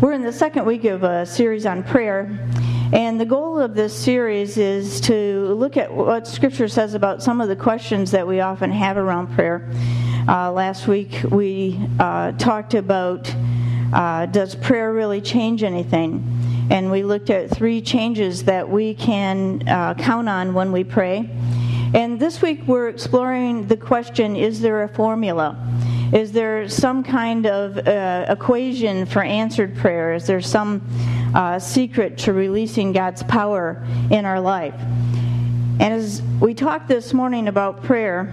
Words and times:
we're 0.00 0.12
in 0.12 0.22
the 0.22 0.32
second 0.32 0.64
week 0.64 0.84
of 0.84 1.02
a 1.04 1.24
series 1.24 1.66
on 1.66 1.82
prayer, 1.82 2.38
and 2.92 3.20
the 3.20 3.24
goal 3.24 3.58
of 3.58 3.74
this 3.74 3.94
series 3.96 4.56
is 4.56 5.00
to 5.02 5.54
look 5.54 5.76
at 5.76 5.92
what 5.92 6.26
Scripture 6.26 6.68
says 6.68 6.94
about 6.94 7.22
some 7.22 7.40
of 7.40 7.48
the 7.48 7.56
questions 7.56 8.10
that 8.10 8.26
we 8.26 8.40
often 8.40 8.70
have 8.70 8.96
around 8.96 9.34
prayer. 9.34 9.70
Uh, 10.26 10.50
last 10.50 10.88
week 10.88 11.20
we 11.30 11.78
uh, 12.00 12.32
talked 12.32 12.74
about 12.74 13.32
uh, 13.92 14.26
does 14.26 14.54
prayer 14.54 14.92
really 14.92 15.20
change 15.20 15.62
anything? 15.62 16.24
And 16.70 16.90
we 16.90 17.02
looked 17.02 17.30
at 17.30 17.50
three 17.50 17.80
changes 17.80 18.44
that 18.44 18.68
we 18.68 18.94
can 18.94 19.68
uh, 19.68 19.94
count 19.94 20.28
on 20.28 20.54
when 20.54 20.72
we 20.72 20.82
pray. 20.82 21.30
And 21.94 22.18
this 22.18 22.42
week 22.42 22.62
we're 22.66 22.88
exploring 22.88 23.68
the 23.68 23.76
question 23.76 24.34
is 24.34 24.60
there 24.60 24.82
a 24.82 24.88
formula? 24.88 25.56
Is 26.14 26.30
there 26.30 26.68
some 26.68 27.02
kind 27.02 27.44
of 27.44 27.76
uh, 27.76 28.26
equation 28.28 29.04
for 29.04 29.20
answered 29.20 29.76
prayer? 29.76 30.14
Is 30.14 30.28
there 30.28 30.40
some 30.40 30.80
uh, 31.34 31.58
secret 31.58 32.18
to 32.18 32.32
releasing 32.32 32.92
God's 32.92 33.24
power 33.24 33.84
in 34.12 34.24
our 34.24 34.40
life? 34.40 34.76
And 34.78 35.82
as 35.82 36.22
we 36.40 36.54
talked 36.54 36.86
this 36.86 37.12
morning 37.12 37.48
about 37.48 37.82
prayer 37.82 38.32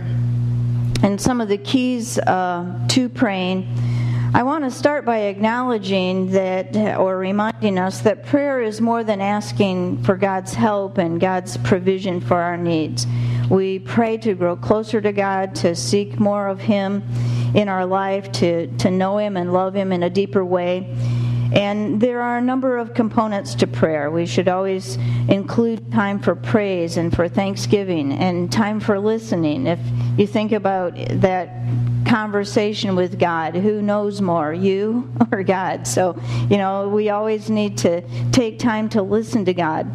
and 1.02 1.20
some 1.20 1.42
of 1.42 1.48
the 1.48 1.58
keys 1.58 2.20
uh, 2.20 2.86
to 2.90 3.10
praying, 3.10 3.68
I 4.36 4.44
want 4.44 4.64
to 4.64 4.70
start 4.70 5.04
by 5.04 5.22
acknowledging 5.22 6.30
that, 6.34 6.78
or 7.00 7.18
reminding 7.18 7.80
us 7.80 8.02
that 8.02 8.28
prayer 8.28 8.62
is 8.62 8.80
more 8.80 9.04
than 9.04 9.22
asking 9.22 10.04
for 10.04 10.16
God's 10.16 10.54
help 10.54 11.00
and 11.00 11.20
God's 11.20 11.58
provision 11.58 12.22
for 12.22 12.38
our 12.38 12.58
needs. 12.58 13.08
We 13.50 13.80
pray 13.80 14.18
to 14.20 14.36
grow 14.36 14.56
closer 14.56 15.02
to 15.02 15.12
God, 15.12 15.56
to 15.56 15.74
seek 15.74 16.20
more 16.20 16.48
of 16.48 16.60
Him 16.60 17.02
in 17.54 17.70
our 17.70 17.86
life, 17.86 18.32
to, 18.34 18.68
to 18.78 18.92
know 18.92 19.18
Him 19.18 19.38
and 19.38 19.54
love 19.54 19.74
Him 19.74 19.92
in 19.92 20.04
a 20.04 20.10
deeper 20.10 20.44
way. 20.44 20.96
And 21.54 22.00
there 22.00 22.22
are 22.22 22.38
a 22.38 22.42
number 22.42 22.78
of 22.78 22.94
components 22.94 23.56
to 23.56 23.68
prayer. 23.68 24.10
We 24.10 24.26
should 24.26 24.48
always 24.48 24.96
include 25.28 25.92
time 25.92 26.20
for 26.20 26.34
praise 26.34 26.96
and 26.96 27.14
for 27.14 27.28
thanksgiving 27.28 28.14
and 28.14 28.50
time 28.50 28.80
for 28.80 28.98
listening. 29.00 29.68
If 29.68 29.80
you 30.18 30.28
think 30.28 30.54
about 30.54 30.96
that 30.96 31.50
conversation 32.08 32.96
with 32.96 33.20
God, 33.20 33.56
who 33.56 33.82
knows 33.82 34.22
more, 34.22 34.54
you 34.54 35.12
or 35.32 35.44
God? 35.44 35.88
So, 35.88 36.18
you 36.50 36.58
know, 36.58 36.88
we 36.88 37.10
always 37.10 37.50
need 37.50 37.78
to 37.80 38.02
take 38.32 38.58
time 38.58 38.88
to 38.90 39.02
listen 39.02 39.44
to 39.46 39.54
God. 39.54 39.92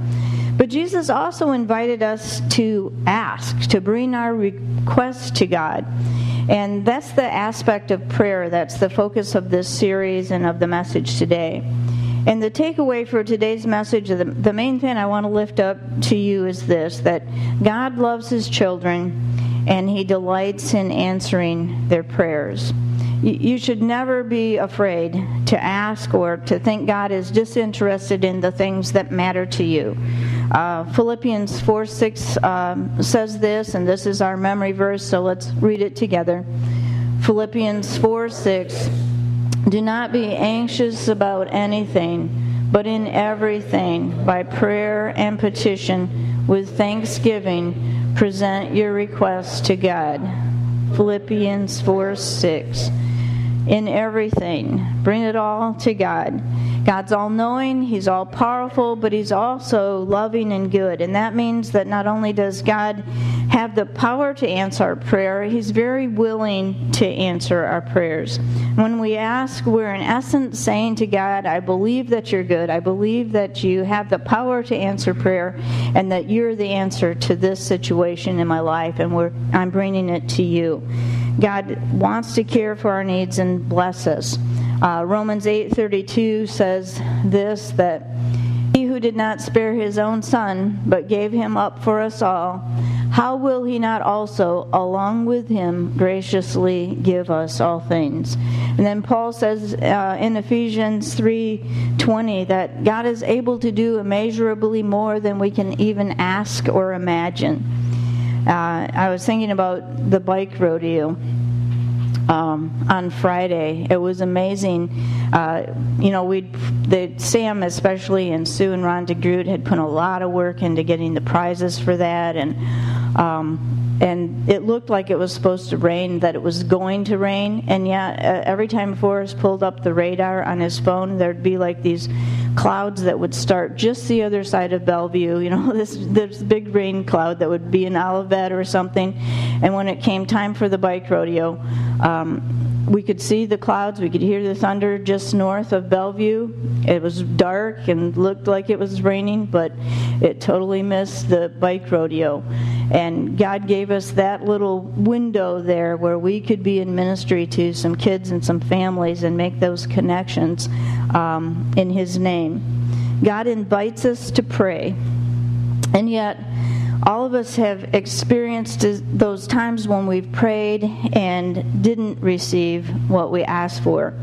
But 0.58 0.68
Jesus 0.68 1.10
also 1.10 1.52
invited 1.52 2.02
us 2.02 2.40
to 2.50 2.94
ask, 3.06 3.68
to 3.68 3.80
bring 3.80 4.14
our 4.14 4.34
requests 4.34 5.30
to 5.32 5.46
God. 5.46 5.86
And 6.48 6.86
that's 6.86 7.10
the 7.12 7.24
aspect 7.24 7.90
of 7.90 8.08
prayer 8.08 8.48
that's 8.48 8.78
the 8.78 8.88
focus 8.88 9.34
of 9.34 9.50
this 9.50 9.68
series 9.68 10.30
and 10.30 10.46
of 10.46 10.60
the 10.60 10.66
message 10.66 11.18
today. 11.18 11.62
And 12.26 12.42
the 12.42 12.50
takeaway 12.50 13.06
for 13.06 13.22
today's 13.22 13.66
message, 13.66 14.08
the, 14.08 14.24
the 14.24 14.52
main 14.52 14.80
thing 14.80 14.96
I 14.96 15.06
want 15.06 15.24
to 15.24 15.30
lift 15.30 15.60
up 15.60 15.78
to 16.02 16.16
you 16.16 16.46
is 16.46 16.66
this 16.66 17.00
that 17.00 17.22
God 17.62 17.98
loves 17.98 18.28
his 18.28 18.48
children 18.48 19.64
and 19.68 19.88
he 19.88 20.04
delights 20.04 20.74
in 20.74 20.92
answering 20.92 21.88
their 21.88 22.02
prayers. 22.02 22.72
You 23.22 23.56
should 23.56 23.82
never 23.82 24.22
be 24.22 24.58
afraid 24.58 25.12
to 25.46 25.62
ask 25.62 26.12
or 26.12 26.36
to 26.36 26.58
think 26.58 26.86
God 26.86 27.10
is 27.10 27.30
disinterested 27.30 28.24
in 28.24 28.40
the 28.40 28.52
things 28.52 28.92
that 28.92 29.10
matter 29.10 29.46
to 29.46 29.64
you. 29.64 29.96
Uh, 30.50 30.84
Philippians 30.92 31.60
4 31.60 31.86
6 31.86 32.42
um, 32.42 33.02
says 33.02 33.38
this, 33.38 33.74
and 33.74 33.88
this 33.88 34.06
is 34.06 34.20
our 34.20 34.36
memory 34.36 34.72
verse, 34.72 35.02
so 35.02 35.22
let's 35.22 35.48
read 35.52 35.80
it 35.80 35.96
together. 35.96 36.44
Philippians 37.22 37.96
4 37.98 38.28
6 38.28 38.90
Do 39.68 39.80
not 39.80 40.12
be 40.12 40.36
anxious 40.36 41.08
about 41.08 41.52
anything, 41.52 42.68
but 42.70 42.86
in 42.86 43.06
everything, 43.08 44.24
by 44.24 44.42
prayer 44.42 45.14
and 45.16 45.38
petition, 45.38 46.44
with 46.46 46.76
thanksgiving, 46.76 48.12
present 48.14 48.74
your 48.74 48.92
requests 48.92 49.60
to 49.62 49.76
God. 49.76 50.45
Philippians 50.96 51.82
4 51.82 52.16
6 52.16 52.88
in 53.68 53.86
everything. 53.86 54.82
Bring 55.02 55.22
it 55.22 55.36
all 55.36 55.74
to 55.74 55.92
God. 55.92 56.42
God's 56.86 57.10
all 57.10 57.30
knowing, 57.30 57.82
He's 57.82 58.06
all 58.06 58.24
powerful, 58.24 58.94
but 58.94 59.12
He's 59.12 59.32
also 59.32 60.04
loving 60.04 60.52
and 60.52 60.70
good. 60.70 61.00
And 61.00 61.16
that 61.16 61.34
means 61.34 61.72
that 61.72 61.88
not 61.88 62.06
only 62.06 62.32
does 62.32 62.62
God 62.62 63.00
have 63.50 63.74
the 63.74 63.86
power 63.86 64.32
to 64.34 64.46
answer 64.46 64.84
our 64.84 64.94
prayer, 64.94 65.42
He's 65.42 65.72
very 65.72 66.06
willing 66.06 66.92
to 66.92 67.04
answer 67.04 67.64
our 67.64 67.80
prayers. 67.80 68.38
When 68.76 69.00
we 69.00 69.16
ask, 69.16 69.66
we're 69.66 69.94
in 69.94 70.00
essence 70.00 70.60
saying 70.60 70.94
to 70.96 71.08
God, 71.08 71.44
I 71.44 71.58
believe 71.58 72.08
that 72.10 72.30
you're 72.30 72.44
good. 72.44 72.70
I 72.70 72.78
believe 72.78 73.32
that 73.32 73.64
you 73.64 73.82
have 73.82 74.08
the 74.08 74.20
power 74.20 74.62
to 74.62 74.76
answer 74.76 75.12
prayer 75.12 75.56
and 75.96 76.12
that 76.12 76.30
you're 76.30 76.54
the 76.54 76.68
answer 76.68 77.16
to 77.16 77.34
this 77.34 77.66
situation 77.66 78.38
in 78.38 78.46
my 78.46 78.60
life, 78.60 79.00
and 79.00 79.12
I'm 79.52 79.70
bringing 79.70 80.08
it 80.08 80.28
to 80.30 80.44
you. 80.44 80.86
God 81.40 81.82
wants 81.92 82.36
to 82.36 82.44
care 82.44 82.76
for 82.76 82.92
our 82.92 83.02
needs 83.02 83.40
and 83.40 83.68
bless 83.68 84.06
us. 84.06 84.38
Uh, 84.82 85.04
Romans 85.06 85.46
8:32 85.46 86.48
says 86.48 87.00
this 87.24 87.70
that 87.72 88.02
he 88.74 88.84
who 88.84 89.00
did 89.00 89.16
not 89.16 89.40
spare 89.40 89.72
his 89.72 89.98
own 89.98 90.22
son 90.22 90.82
but 90.84 91.08
gave 91.08 91.32
him 91.32 91.56
up 91.56 91.82
for 91.82 92.00
us 92.00 92.20
all 92.20 92.58
how 93.12 93.34
will 93.34 93.64
he 93.64 93.78
not 93.78 94.02
also 94.02 94.68
along 94.72 95.24
with 95.24 95.48
him 95.48 95.96
graciously 95.96 96.98
give 97.00 97.30
us 97.30 97.58
all 97.58 97.80
things 97.80 98.34
and 98.34 98.84
then 98.84 99.00
paul 99.00 99.32
says 99.32 99.72
uh, 99.74 100.18
in 100.20 100.36
ephesians 100.36 101.14
3.20 101.18 102.48
that 102.48 102.84
god 102.84 103.06
is 103.06 103.22
able 103.22 103.58
to 103.58 103.72
do 103.72 103.98
immeasurably 103.98 104.82
more 104.82 105.20
than 105.20 105.38
we 105.38 105.50
can 105.50 105.80
even 105.80 106.12
ask 106.20 106.68
or 106.68 106.92
imagine 106.92 107.64
uh, 108.46 108.86
I 108.94 109.08
was 109.08 109.26
thinking 109.26 109.50
about 109.50 110.08
the 110.08 110.20
bike 110.20 110.60
rodeo. 110.60 111.16
Um, 112.28 112.86
on 112.90 113.10
Friday. 113.10 113.86
It 113.88 113.98
was 113.98 114.20
amazing. 114.20 114.90
Uh, 115.32 115.72
you 116.00 116.10
know, 116.10 116.24
we 116.24 116.40
the 116.40 117.14
Sam 117.18 117.62
especially 117.62 118.32
and 118.32 118.48
Sue 118.48 118.72
and 118.72 118.82
Ron 118.82 119.06
DeGroot 119.06 119.46
had 119.46 119.64
put 119.64 119.78
a 119.78 119.86
lot 119.86 120.22
of 120.22 120.32
work 120.32 120.60
into 120.60 120.82
getting 120.82 121.14
the 121.14 121.20
prizes 121.20 121.78
for 121.78 121.96
that, 121.96 122.34
and 122.34 122.56
um, 123.16 123.85
and 124.00 124.48
it 124.48 124.62
looked 124.62 124.90
like 124.90 125.10
it 125.10 125.18
was 125.18 125.32
supposed 125.32 125.70
to 125.70 125.76
rain, 125.76 126.20
that 126.20 126.34
it 126.34 126.42
was 126.42 126.62
going 126.62 127.04
to 127.04 127.18
rain, 127.18 127.64
and 127.68 127.86
yet 127.86 128.18
uh, 128.18 128.42
every 128.44 128.68
time 128.68 128.94
Forrest 128.94 129.38
pulled 129.38 129.62
up 129.62 129.82
the 129.82 129.94
radar 129.94 130.42
on 130.42 130.60
his 130.60 130.78
phone, 130.78 131.18
there'd 131.18 131.42
be 131.42 131.56
like 131.56 131.82
these 131.82 132.08
clouds 132.56 133.02
that 133.02 133.18
would 133.18 133.34
start 133.34 133.76
just 133.76 134.06
the 134.08 134.22
other 134.22 134.44
side 134.44 134.72
of 134.72 134.84
Bellevue. 134.84 135.38
You 135.46 135.50
know, 135.50 135.72
this 135.72 135.96
this 135.96 136.42
big 136.42 136.74
rain 136.74 137.04
cloud 137.04 137.38
that 137.38 137.48
would 137.48 137.70
be 137.70 137.86
in 137.86 137.96
Olivet 137.96 138.50
or 138.50 138.64
something, 138.64 139.14
and 139.62 139.72
when 139.74 139.86
it 139.86 140.02
came 140.02 140.26
time 140.26 140.54
for 140.54 140.68
the 140.68 140.78
bike 140.78 141.08
rodeo. 141.08 141.60
Um, 142.00 142.65
we 142.86 143.02
could 143.02 143.20
see 143.20 143.46
the 143.46 143.58
clouds, 143.58 144.00
we 144.00 144.08
could 144.08 144.22
hear 144.22 144.42
the 144.42 144.54
thunder 144.54 144.98
just 144.98 145.34
north 145.34 145.72
of 145.72 145.90
Bellevue. 145.90 146.52
It 146.86 147.02
was 147.02 147.22
dark 147.22 147.88
and 147.88 148.16
looked 148.16 148.46
like 148.46 148.70
it 148.70 148.78
was 148.78 149.02
raining, 149.02 149.46
but 149.46 149.72
it 150.22 150.40
totally 150.40 150.82
missed 150.82 151.28
the 151.28 151.48
bike 151.48 151.90
rodeo. 151.90 152.44
And 152.92 153.36
God 153.36 153.66
gave 153.66 153.90
us 153.90 154.12
that 154.12 154.44
little 154.44 154.80
window 154.80 155.60
there 155.60 155.96
where 155.96 156.18
we 156.18 156.40
could 156.40 156.62
be 156.62 156.78
in 156.78 156.94
ministry 156.94 157.46
to 157.48 157.74
some 157.74 157.96
kids 157.96 158.30
and 158.30 158.44
some 158.44 158.60
families 158.60 159.24
and 159.24 159.36
make 159.36 159.58
those 159.58 159.86
connections 159.86 160.68
um, 161.12 161.72
in 161.76 161.90
His 161.90 162.18
name. 162.18 163.20
God 163.24 163.48
invites 163.48 164.04
us 164.04 164.30
to 164.32 164.42
pray. 164.44 164.94
And 165.92 166.08
yet, 166.08 166.38
all 167.02 167.24
of 167.24 167.34
us 167.34 167.56
have 167.56 167.94
experienced 167.94 168.84
those 169.18 169.46
times 169.46 169.86
when 169.86 170.06
we've 170.06 170.30
prayed 170.32 170.84
and 171.12 171.82
didn't 171.82 172.20
receive 172.20 172.88
what 173.10 173.30
we 173.30 173.42
asked 173.44 173.82
for. 173.82 174.14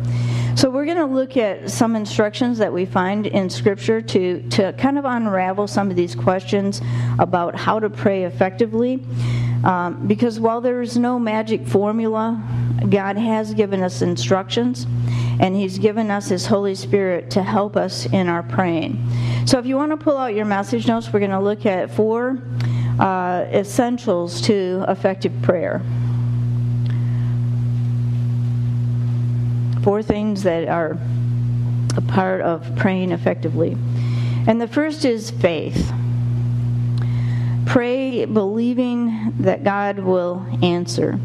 So, 0.56 0.70
we're 0.70 0.86
going 0.86 0.98
to 0.98 1.06
look 1.06 1.36
at 1.36 1.72
some 1.72 1.96
instructions 1.96 2.60
that 2.60 2.72
we 2.72 2.86
find 2.86 3.26
in 3.26 3.50
Scripture 3.50 4.02
to, 4.02 4.48
to 4.50 4.74
kind 4.74 5.00
of 5.00 5.06
unravel 5.06 5.68
some 5.68 5.90
of 5.90 5.96
these 5.96 6.14
questions 6.14 6.80
about 7.18 7.56
how 7.56 7.80
to 7.80 7.90
pray 7.90 8.26
effectively. 8.26 9.04
Um, 9.64 10.08
because 10.08 10.40
while 10.40 10.62
there 10.62 10.82
is 10.82 10.96
no 10.96 11.18
magic 11.18 11.66
formula, 11.66 12.42
God 12.90 13.18
has 13.18 13.54
given 13.54 13.82
us 13.82 14.02
instructions 14.04 14.86
and 15.40 15.56
He's 15.56 15.78
given 15.78 16.12
us 16.12 16.30
His 16.30 16.46
Holy 16.46 16.76
Spirit 16.76 17.32
to 17.32 17.44
help 17.44 17.76
us 17.76 18.06
in 18.06 18.28
our 18.28 18.44
praying. 18.44 19.06
So, 19.46 19.60
if 19.60 19.66
you 19.66 19.76
want 19.76 19.92
to 19.92 19.98
pull 19.98 20.18
out 20.18 20.34
your 20.34 20.46
message 20.46 20.88
notes, 20.88 21.12
we're 21.12 21.20
going 21.20 21.32
to 21.32 21.40
look 21.40 21.66
at 21.66 21.92
four 21.92 22.42
uh, 23.00 23.46
essentials 23.52 24.42
to 24.42 24.86
effective 24.88 25.34
prayer. 25.42 25.82
Four 29.84 30.02
things 30.02 30.44
that 30.44 30.68
are 30.68 30.98
a 31.98 32.02
part 32.02 32.42
of 32.42 32.76
praying 32.76 33.12
effectively. 33.12 33.78
And 34.48 34.60
the 34.60 34.68
first 34.68 35.06
is 35.06 35.32
faith. 35.32 35.92
Pray 37.66 38.26
believing 38.26 39.34
that 39.40 39.64
God 39.64 40.00
will 40.00 40.46
answer. 40.62 41.20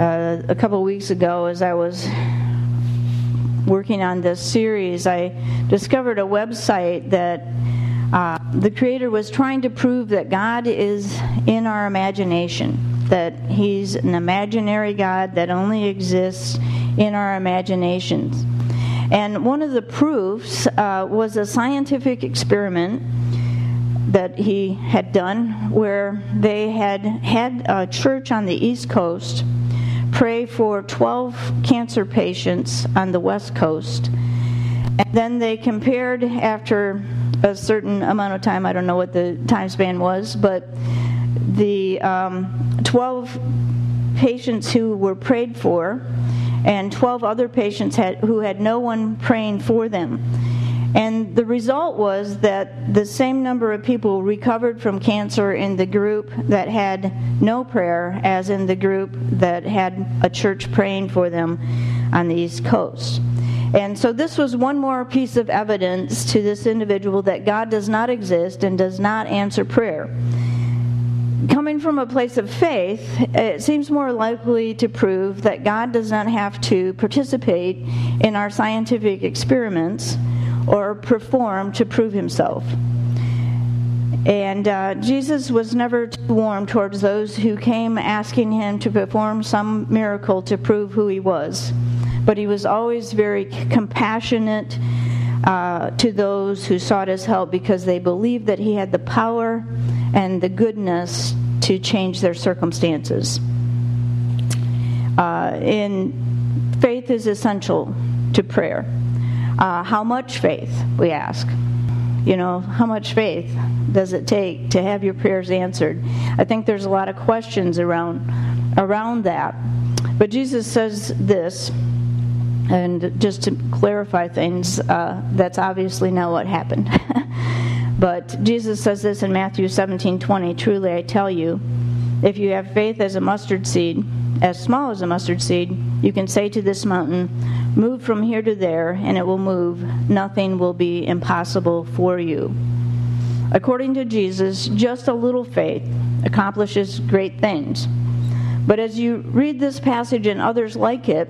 Uh, 0.00 0.40
a 0.48 0.54
couple 0.54 0.82
weeks 0.82 1.10
ago, 1.10 1.44
as 1.44 1.60
I 1.60 1.74
was 1.74 2.08
working 3.66 4.02
on 4.02 4.22
this 4.22 4.40
series, 4.40 5.06
I 5.06 5.28
discovered 5.68 6.18
a 6.18 6.22
website 6.22 7.10
that 7.10 7.44
uh, 8.10 8.38
the 8.54 8.70
Creator 8.70 9.10
was 9.10 9.28
trying 9.28 9.60
to 9.60 9.68
prove 9.68 10.08
that 10.08 10.30
God 10.30 10.66
is 10.66 11.20
in 11.46 11.66
our 11.66 11.86
imagination, 11.86 12.78
that 13.10 13.38
He's 13.50 13.94
an 13.94 14.14
imaginary 14.14 14.94
God 14.94 15.34
that 15.34 15.50
only 15.50 15.84
exists 15.84 16.58
in 16.96 17.14
our 17.14 17.36
imaginations. 17.36 18.42
And 19.12 19.44
one 19.44 19.60
of 19.60 19.72
the 19.72 19.82
proofs 19.82 20.66
uh, 20.66 21.06
was 21.10 21.36
a 21.36 21.44
scientific 21.44 22.24
experiment 22.24 23.02
that 24.14 24.38
he 24.38 24.72
had 24.72 25.12
done 25.12 25.70
where 25.70 26.22
they 26.34 26.70
had 26.70 27.02
had 27.02 27.66
a 27.68 27.86
church 27.86 28.32
on 28.32 28.46
the 28.46 28.54
East 28.54 28.88
Coast 28.88 29.44
pray 30.12 30.46
for 30.46 30.82
12 30.82 31.62
cancer 31.62 32.04
patients 32.04 32.86
on 32.96 33.12
the 33.12 33.20
West 33.20 33.54
Coast. 33.54 34.10
And 34.98 35.12
then 35.12 35.38
they 35.38 35.56
compared 35.56 36.24
after 36.24 37.02
a 37.42 37.54
certain 37.54 38.02
amount 38.02 38.34
of 38.34 38.42
time, 38.42 38.66
I 38.66 38.72
don't 38.72 38.86
know 38.86 38.96
what 38.96 39.12
the 39.12 39.38
time 39.46 39.68
span 39.68 39.98
was, 39.98 40.36
but 40.36 40.68
the 41.56 42.00
um, 42.02 42.80
12 42.84 43.38
patients 44.16 44.72
who 44.72 44.96
were 44.96 45.14
prayed 45.14 45.56
for 45.56 46.06
and 46.64 46.92
12 46.92 47.24
other 47.24 47.48
patients 47.48 47.96
had, 47.96 48.18
who 48.18 48.40
had 48.40 48.60
no 48.60 48.78
one 48.78 49.16
praying 49.16 49.60
for 49.60 49.88
them. 49.88 50.22
And 50.94 51.36
the 51.36 51.44
result 51.44 51.96
was 51.96 52.38
that 52.38 52.92
the 52.92 53.06
same 53.06 53.42
number 53.42 53.72
of 53.72 53.82
people 53.82 54.22
recovered 54.22 54.82
from 54.82 54.98
cancer 54.98 55.52
in 55.52 55.76
the 55.76 55.86
group 55.86 56.30
that 56.48 56.68
had 56.68 57.40
no 57.40 57.62
prayer 57.64 58.20
as 58.24 58.50
in 58.50 58.66
the 58.66 58.74
group 58.74 59.10
that 59.14 59.64
had 59.64 60.04
a 60.22 60.30
church 60.30 60.70
praying 60.72 61.10
for 61.10 61.30
them 61.30 61.60
on 62.12 62.26
the 62.26 62.34
East 62.34 62.64
Coast. 62.64 63.20
And 63.72 63.96
so 63.96 64.12
this 64.12 64.36
was 64.36 64.56
one 64.56 64.78
more 64.78 65.04
piece 65.04 65.36
of 65.36 65.48
evidence 65.48 66.32
to 66.32 66.42
this 66.42 66.66
individual 66.66 67.22
that 67.22 67.44
God 67.44 67.70
does 67.70 67.88
not 67.88 68.10
exist 68.10 68.64
and 68.64 68.76
does 68.76 68.98
not 68.98 69.28
answer 69.28 69.64
prayer. 69.64 70.06
Coming 71.48 71.78
from 71.78 72.00
a 72.00 72.06
place 72.06 72.36
of 72.36 72.50
faith, 72.50 73.00
it 73.32 73.62
seems 73.62 73.88
more 73.88 74.12
likely 74.12 74.74
to 74.74 74.88
prove 74.88 75.42
that 75.42 75.62
God 75.62 75.92
does 75.92 76.10
not 76.10 76.26
have 76.26 76.60
to 76.62 76.94
participate 76.94 77.76
in 78.20 78.34
our 78.34 78.50
scientific 78.50 79.22
experiments 79.22 80.18
or 80.70 80.94
perform 80.94 81.72
to 81.72 81.84
prove 81.84 82.12
himself. 82.12 82.64
And 84.24 84.68
uh, 84.68 84.94
Jesus 84.96 85.50
was 85.50 85.74
never 85.74 86.06
too 86.06 86.22
warm 86.32 86.66
towards 86.66 87.00
those 87.00 87.36
who 87.36 87.56
came 87.56 87.98
asking 87.98 88.52
him 88.52 88.78
to 88.80 88.90
perform 88.90 89.42
some 89.42 89.86
miracle 89.92 90.42
to 90.42 90.56
prove 90.56 90.92
who 90.92 91.08
he 91.08 91.18
was. 91.18 91.72
But 92.24 92.38
he 92.38 92.46
was 92.46 92.64
always 92.64 93.12
very 93.12 93.46
compassionate 93.70 94.78
uh, 95.42 95.90
to 95.92 96.12
those 96.12 96.66
who 96.66 96.78
sought 96.78 97.08
his 97.08 97.24
help 97.24 97.50
because 97.50 97.84
they 97.84 97.98
believed 97.98 98.46
that 98.46 98.58
he 98.58 98.74
had 98.74 98.92
the 98.92 98.98
power 99.00 99.64
and 100.14 100.40
the 100.40 100.48
goodness 100.48 101.34
to 101.62 101.78
change 101.78 102.20
their 102.20 102.34
circumstances. 102.34 103.40
Uh, 105.18 105.58
in 105.62 106.76
faith 106.80 107.10
is 107.10 107.26
essential 107.26 107.92
to 108.34 108.42
prayer. 108.44 108.84
Uh, 109.60 109.82
how 109.82 110.02
much 110.02 110.38
faith, 110.38 110.72
we 110.98 111.10
ask? 111.10 111.46
You 112.24 112.36
know, 112.36 112.60
how 112.60 112.86
much 112.86 113.12
faith 113.12 113.54
does 113.92 114.14
it 114.14 114.26
take 114.26 114.70
to 114.70 114.82
have 114.82 115.04
your 115.04 115.14
prayers 115.14 115.50
answered? 115.50 116.02
I 116.38 116.44
think 116.44 116.64
there's 116.64 116.86
a 116.86 116.90
lot 116.90 117.08
of 117.08 117.16
questions 117.16 117.78
around 117.78 118.26
around 118.78 119.24
that. 119.24 119.54
But 120.16 120.30
Jesus 120.30 120.66
says 120.66 121.12
this, 121.18 121.70
and 122.70 123.20
just 123.20 123.42
to 123.44 123.58
clarify 123.72 124.28
things, 124.28 124.80
uh, 124.80 125.20
that's 125.32 125.58
obviously 125.58 126.10
not 126.10 126.30
what 126.30 126.46
happened. 126.46 126.88
but 127.98 128.42
Jesus 128.42 128.82
says 128.82 129.02
this 129.02 129.22
in 129.22 129.32
Matthew 129.32 129.68
17 129.68 130.18
20 130.18 130.54
Truly 130.54 130.94
I 130.94 131.02
tell 131.02 131.30
you, 131.30 131.60
if 132.22 132.38
you 132.38 132.50
have 132.50 132.72
faith 132.72 133.00
as 133.00 133.14
a 133.14 133.20
mustard 133.20 133.66
seed, 133.66 134.04
as 134.42 134.58
small 134.58 134.90
as 134.90 135.02
a 135.02 135.06
mustard 135.06 135.42
seed, 135.42 135.76
you 136.02 136.12
can 136.12 136.26
say 136.26 136.48
to 136.48 136.62
this 136.62 136.84
mountain, 136.86 137.28
Move 137.76 138.02
from 138.02 138.22
here 138.22 138.42
to 138.42 138.54
there, 138.54 138.90
and 138.90 139.16
it 139.16 139.26
will 139.26 139.38
move. 139.38 139.82
Nothing 140.08 140.58
will 140.58 140.72
be 140.72 141.06
impossible 141.06 141.84
for 141.84 142.18
you. 142.18 142.54
According 143.52 143.94
to 143.94 144.04
Jesus, 144.04 144.68
just 144.68 145.08
a 145.08 145.14
little 145.14 145.44
faith 145.44 145.82
accomplishes 146.24 147.00
great 147.00 147.40
things. 147.40 147.86
But 148.66 148.78
as 148.78 148.98
you 148.98 149.18
read 149.18 149.58
this 149.60 149.80
passage 149.80 150.26
and 150.26 150.40
others 150.40 150.76
like 150.76 151.08
it, 151.08 151.28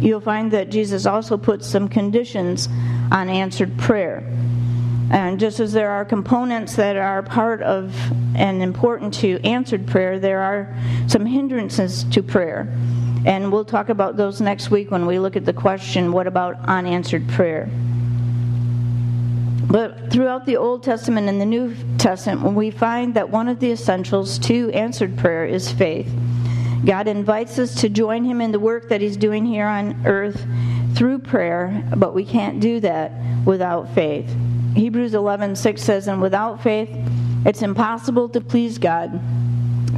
you'll 0.00 0.20
find 0.20 0.50
that 0.52 0.70
Jesus 0.70 1.06
also 1.06 1.36
puts 1.36 1.66
some 1.66 1.88
conditions 1.88 2.68
on 3.10 3.28
answered 3.28 3.76
prayer. 3.78 4.22
And 5.10 5.38
just 5.38 5.60
as 5.60 5.72
there 5.72 5.90
are 5.90 6.04
components 6.04 6.76
that 6.76 6.96
are 6.96 7.22
part 7.22 7.62
of 7.62 7.94
and 8.34 8.62
important 8.62 9.14
to 9.14 9.40
answered 9.44 9.86
prayer, 9.86 10.18
there 10.18 10.40
are 10.40 10.76
some 11.06 11.26
hindrances 11.26 12.04
to 12.04 12.22
prayer. 12.22 12.68
And 13.26 13.50
we'll 13.52 13.64
talk 13.64 13.88
about 13.88 14.16
those 14.16 14.40
next 14.40 14.70
week 14.70 14.90
when 14.90 15.06
we 15.06 15.18
look 15.18 15.36
at 15.36 15.44
the 15.44 15.52
question 15.52 16.12
what 16.12 16.26
about 16.26 16.58
unanswered 16.66 17.28
prayer? 17.28 17.70
But 19.66 20.12
throughout 20.12 20.46
the 20.46 20.56
Old 20.56 20.82
Testament 20.82 21.28
and 21.28 21.40
the 21.40 21.46
New 21.46 21.74
Testament, 21.98 22.54
we 22.54 22.70
find 22.70 23.14
that 23.14 23.30
one 23.30 23.48
of 23.48 23.60
the 23.60 23.72
essentials 23.72 24.38
to 24.40 24.70
answered 24.70 25.16
prayer 25.18 25.46
is 25.46 25.72
faith. 25.72 26.12
God 26.84 27.08
invites 27.08 27.58
us 27.58 27.74
to 27.76 27.88
join 27.88 28.24
Him 28.24 28.40
in 28.40 28.52
the 28.52 28.60
work 28.60 28.88
that 28.90 29.00
He's 29.00 29.16
doing 29.16 29.46
here 29.46 29.66
on 29.66 30.06
earth 30.06 30.44
through 30.94 31.20
prayer, 31.20 31.82
but 31.96 32.14
we 32.14 32.24
can't 32.24 32.60
do 32.60 32.78
that 32.80 33.12
without 33.44 33.92
faith. 33.94 34.32
Hebrews 34.74 35.14
11:6 35.14 35.82
says, 35.82 36.08
"And 36.08 36.20
without 36.20 36.62
faith, 36.62 36.90
it's 37.44 37.62
impossible 37.62 38.28
to 38.30 38.40
please 38.40 38.78
God, 38.78 39.20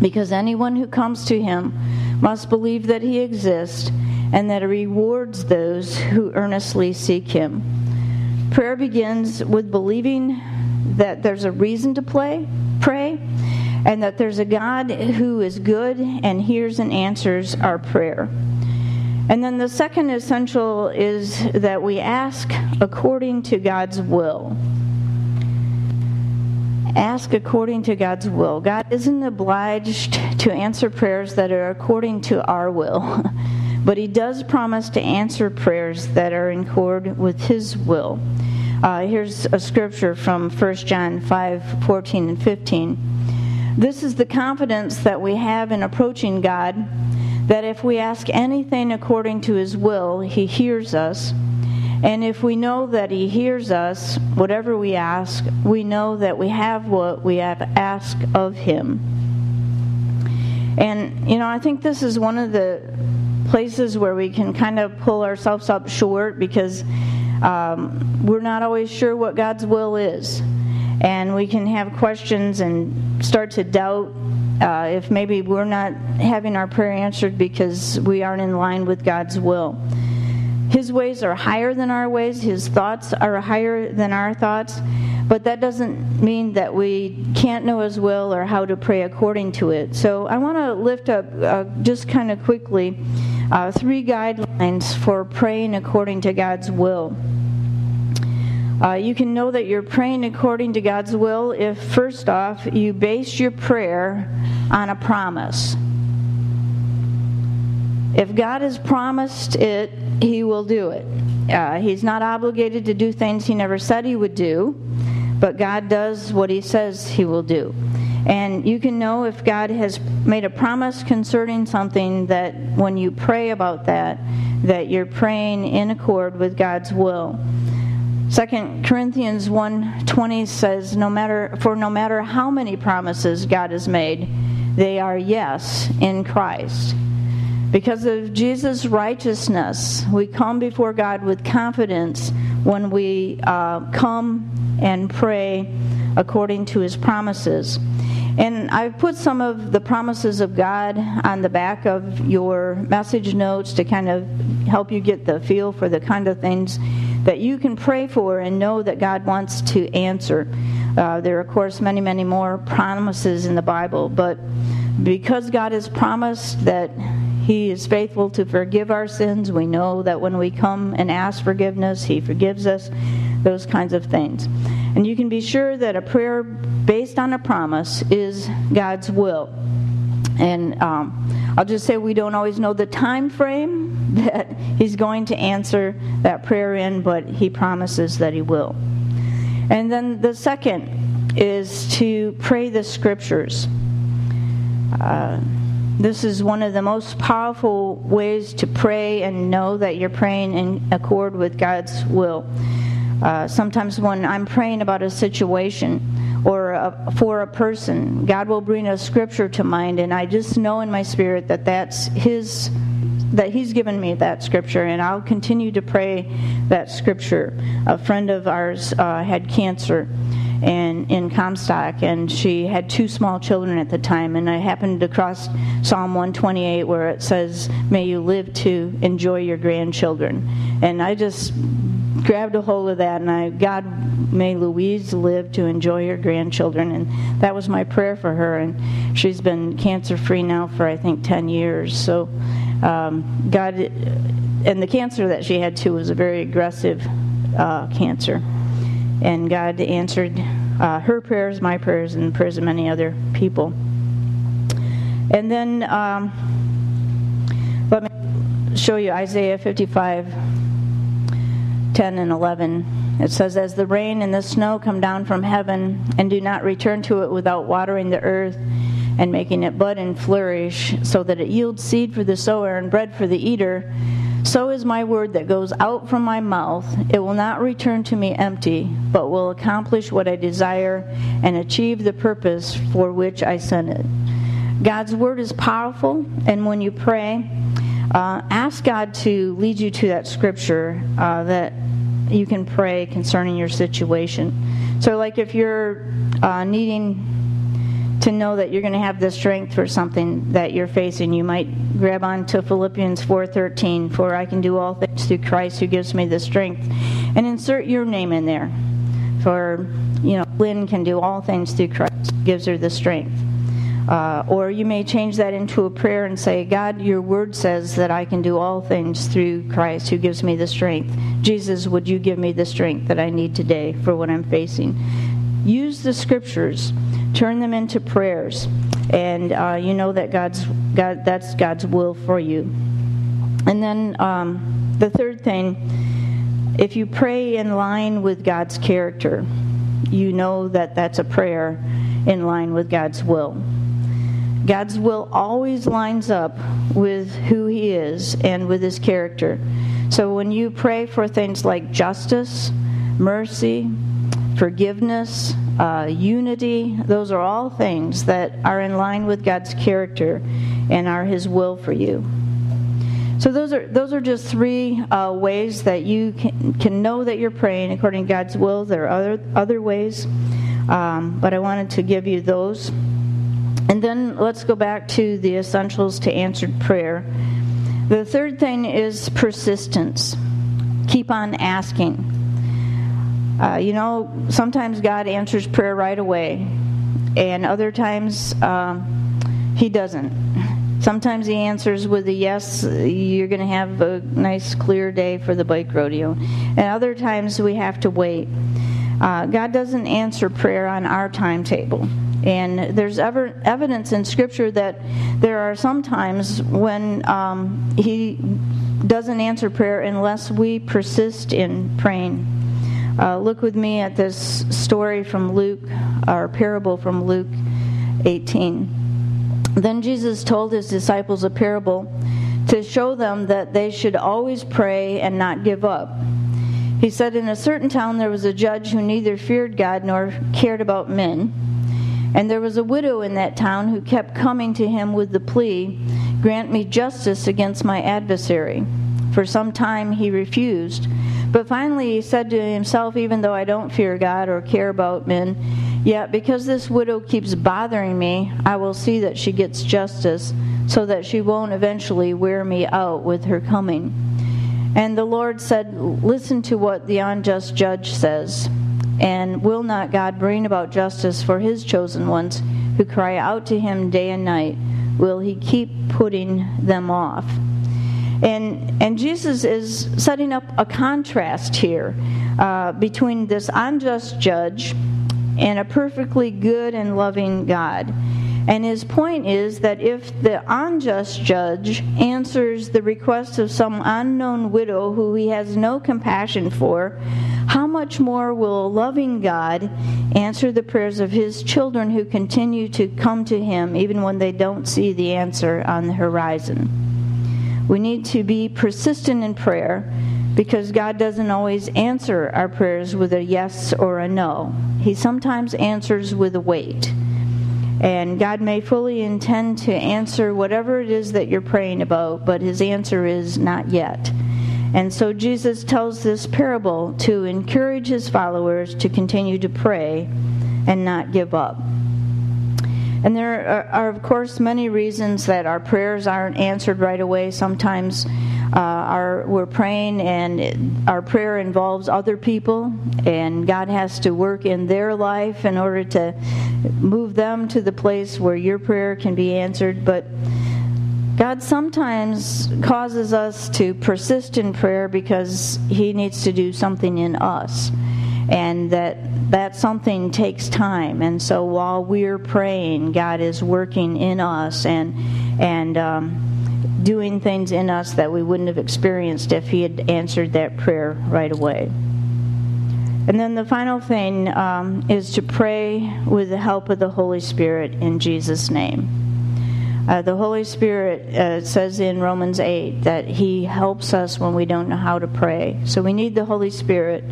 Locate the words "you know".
61.30-61.48, 310.24-310.44, 329.78-330.10, 340.10-340.68, 383.76-384.30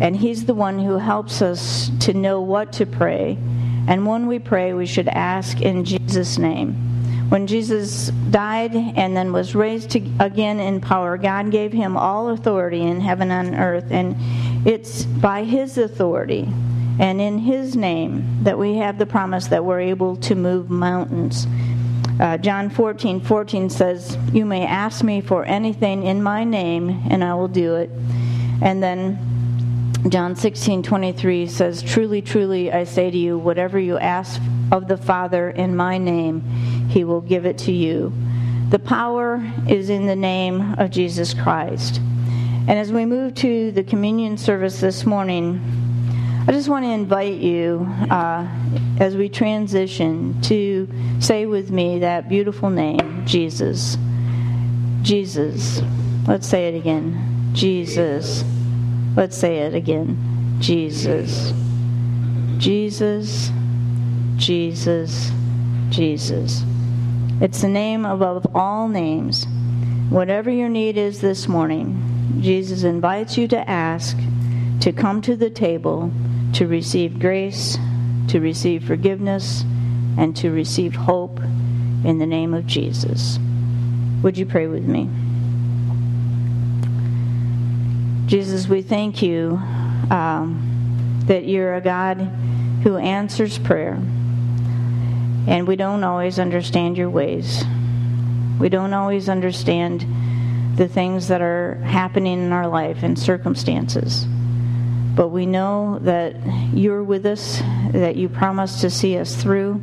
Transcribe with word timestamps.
and 0.00 0.16
He's 0.16 0.44
the 0.44 0.54
one 0.54 0.78
who 0.78 0.98
helps 0.98 1.42
us 1.42 1.90
to 2.00 2.14
know 2.14 2.40
what 2.40 2.72
to 2.74 2.86
pray. 2.86 3.38
And 3.86 4.06
when 4.06 4.26
we 4.26 4.38
pray, 4.38 4.72
we 4.72 4.86
should 4.86 5.08
ask 5.08 5.60
in 5.60 5.84
Jesus' 5.84 6.38
name. 6.38 6.74
When 7.28 7.46
Jesus 7.46 8.08
died 8.30 8.74
and 8.74 9.16
then 9.16 9.32
was 9.32 9.54
raised 9.54 9.90
to, 9.90 10.00
again 10.18 10.58
in 10.58 10.80
power, 10.80 11.16
God 11.16 11.50
gave 11.50 11.72
him 11.72 11.96
all 11.96 12.30
authority 12.30 12.82
in 12.82 13.00
heaven 13.00 13.30
and 13.30 13.54
earth. 13.54 13.86
And 13.90 14.16
it's 14.66 15.04
by 15.04 15.44
his 15.44 15.78
authority 15.78 16.48
and 17.00 17.18
in 17.18 17.38
His 17.38 17.76
name 17.76 18.44
that 18.44 18.58
we 18.58 18.76
have 18.76 18.98
the 18.98 19.06
promise 19.06 19.46
that 19.46 19.64
we're 19.64 19.80
able 19.80 20.16
to 20.16 20.34
move 20.34 20.68
mountains. 20.68 21.46
Uh, 22.20 22.36
John 22.36 22.68
14 22.68 23.22
14 23.22 23.70
says, 23.70 24.18
You 24.34 24.44
may 24.44 24.66
ask 24.66 25.02
me 25.02 25.22
for 25.22 25.42
anything 25.46 26.02
in 26.02 26.22
my 26.22 26.44
name, 26.44 27.04
and 27.08 27.24
I 27.24 27.34
will 27.34 27.48
do 27.48 27.76
it. 27.76 27.88
And 28.60 28.82
then 28.82 29.18
John 30.08 30.34
16 30.34 30.82
23 30.82 31.46
says, 31.46 31.82
Truly, 31.82 32.22
truly, 32.22 32.72
I 32.72 32.84
say 32.84 33.10
to 33.10 33.18
you, 33.18 33.36
whatever 33.36 33.78
you 33.78 33.98
ask 33.98 34.40
of 34.72 34.88
the 34.88 34.96
Father 34.96 35.50
in 35.50 35.76
my 35.76 35.98
name, 35.98 36.40
he 36.88 37.04
will 37.04 37.20
give 37.20 37.44
it 37.44 37.58
to 37.58 37.72
you. 37.72 38.12
The 38.70 38.78
power 38.78 39.42
is 39.68 39.90
in 39.90 40.06
the 40.06 40.16
name 40.16 40.74
of 40.78 40.90
Jesus 40.90 41.34
Christ. 41.34 41.98
And 41.98 42.78
as 42.78 42.92
we 42.92 43.04
move 43.04 43.34
to 43.36 43.72
the 43.72 43.82
communion 43.82 44.38
service 44.38 44.80
this 44.80 45.04
morning, 45.04 45.60
I 46.48 46.52
just 46.52 46.68
want 46.70 46.84
to 46.86 46.90
invite 46.90 47.34
you 47.34 47.86
uh, 48.10 48.48
as 48.98 49.16
we 49.16 49.28
transition 49.28 50.40
to 50.42 50.88
say 51.20 51.44
with 51.44 51.70
me 51.70 51.98
that 51.98 52.28
beautiful 52.28 52.70
name, 52.70 53.26
Jesus. 53.26 53.98
Jesus. 55.02 55.82
Let's 56.26 56.46
say 56.46 56.68
it 56.68 56.74
again. 56.74 57.50
Jesus. 57.52 58.44
Let's 59.16 59.36
say 59.36 59.58
it 59.58 59.74
again. 59.74 60.56
Jesus. 60.60 61.52
Jesus. 62.58 63.50
Jesus. 64.36 65.30
Jesus. 65.88 66.62
It's 67.40 67.62
the 67.62 67.68
name 67.68 68.04
above 68.04 68.46
all 68.54 68.88
names. 68.88 69.46
Whatever 70.10 70.50
your 70.50 70.68
need 70.68 70.96
is 70.96 71.20
this 71.20 71.48
morning, 71.48 72.38
Jesus 72.40 72.84
invites 72.84 73.36
you 73.36 73.48
to 73.48 73.68
ask, 73.68 74.16
to 74.80 74.92
come 74.92 75.20
to 75.22 75.36
the 75.36 75.50
table 75.50 76.10
to 76.54 76.66
receive 76.66 77.18
grace, 77.18 77.78
to 78.28 78.40
receive 78.40 78.84
forgiveness, 78.84 79.62
and 80.18 80.36
to 80.36 80.50
receive 80.50 80.94
hope 80.94 81.38
in 82.04 82.18
the 82.18 82.26
name 82.26 82.54
of 82.54 82.66
Jesus. 82.66 83.38
Would 84.22 84.36
you 84.36 84.46
pray 84.46 84.66
with 84.66 84.84
me? 84.84 85.08
Jesus, 88.30 88.68
we 88.68 88.80
thank 88.80 89.22
you 89.22 89.58
um, 90.08 91.20
that 91.26 91.46
you're 91.46 91.74
a 91.74 91.80
God 91.80 92.18
who 92.84 92.96
answers 92.96 93.58
prayer. 93.58 93.94
And 95.48 95.66
we 95.66 95.74
don't 95.74 96.04
always 96.04 96.38
understand 96.38 96.96
your 96.96 97.10
ways. 97.10 97.64
We 98.60 98.68
don't 98.68 98.94
always 98.94 99.28
understand 99.28 100.06
the 100.76 100.86
things 100.86 101.26
that 101.26 101.40
are 101.40 101.74
happening 101.82 102.38
in 102.38 102.52
our 102.52 102.68
life 102.68 103.02
and 103.02 103.18
circumstances. 103.18 104.26
But 105.16 105.30
we 105.30 105.44
know 105.44 105.98
that 106.02 106.36
you're 106.72 107.02
with 107.02 107.26
us, 107.26 107.60
that 107.90 108.14
you 108.14 108.28
promise 108.28 108.80
to 108.82 108.90
see 108.90 109.18
us 109.18 109.34
through, 109.34 109.82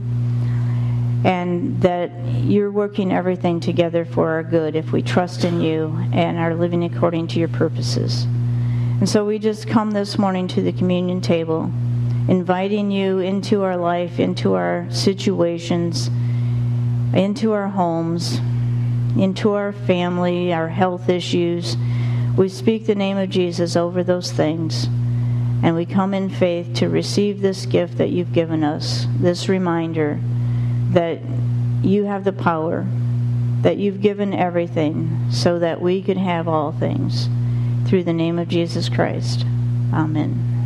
and 1.24 1.82
that 1.82 2.12
you're 2.26 2.72
working 2.72 3.12
everything 3.12 3.60
together 3.60 4.06
for 4.06 4.30
our 4.30 4.44
good 4.44 4.76
if 4.76 4.92
we 4.92 5.02
trust 5.02 5.44
in 5.44 5.62
you 5.62 5.88
and 6.14 6.38
are 6.38 6.54
living 6.54 6.84
according 6.84 7.28
to 7.28 7.40
your 7.40 7.48
purposes. 7.48 8.24
And 9.00 9.10
so 9.10 9.26
we 9.26 9.40
just 9.40 9.68
come 9.68 9.92
this 9.92 10.18
morning 10.18 10.48
to 10.50 10.62
the 10.62 10.72
communion 10.72 11.22
table, 11.22 11.72
inviting 12.28 12.92
you 12.92 13.20
into 13.20 13.64
our 13.64 13.78
life, 13.78 14.20
into 14.20 14.54
our 14.54 14.88
situations, 14.92 16.10
into 17.14 17.54
our 17.54 17.68
homes, 17.68 18.40
into 19.18 19.54
our 19.54 19.72
family, 19.72 20.54
our 20.54 20.68
health 20.68 21.10
issues. 21.10 21.78
We 22.38 22.50
speak 22.50 22.86
the 22.86 22.96
name 22.96 23.18
of 23.18 23.30
Jesus 23.30 23.76
over 23.76 24.04
those 24.04 24.32
things. 24.32 24.88
And 25.64 25.76
we 25.76 25.88
come 25.88 26.14
in 26.14 26.30
faith 26.30 26.76
to 26.76 26.90
receive 26.90 27.42
this 27.42 27.66
gift 27.66 27.98
that 27.98 28.10
you've 28.10 28.34
given 28.34 28.64
us, 28.64 29.08
this 29.20 29.50
reminder 29.50 30.20
that 30.91 31.19
you 31.84 32.06
have 32.06 32.23
the 32.23 32.34
power, 32.34 32.86
that 33.62 33.78
you've 33.78 34.02
given 34.02 34.34
everything 34.34 35.28
so 35.32 35.60
that 35.60 35.82
we 35.82 36.02
can 36.02 36.17
have 36.17 36.47
all 36.47 36.71
things. 36.71 37.30
Through 37.88 38.04
the 38.04 38.13
name 38.13 38.38
of 38.39 38.50
Jesus 38.50 38.89
Christ. 38.89 39.45
Amen. 39.93 40.57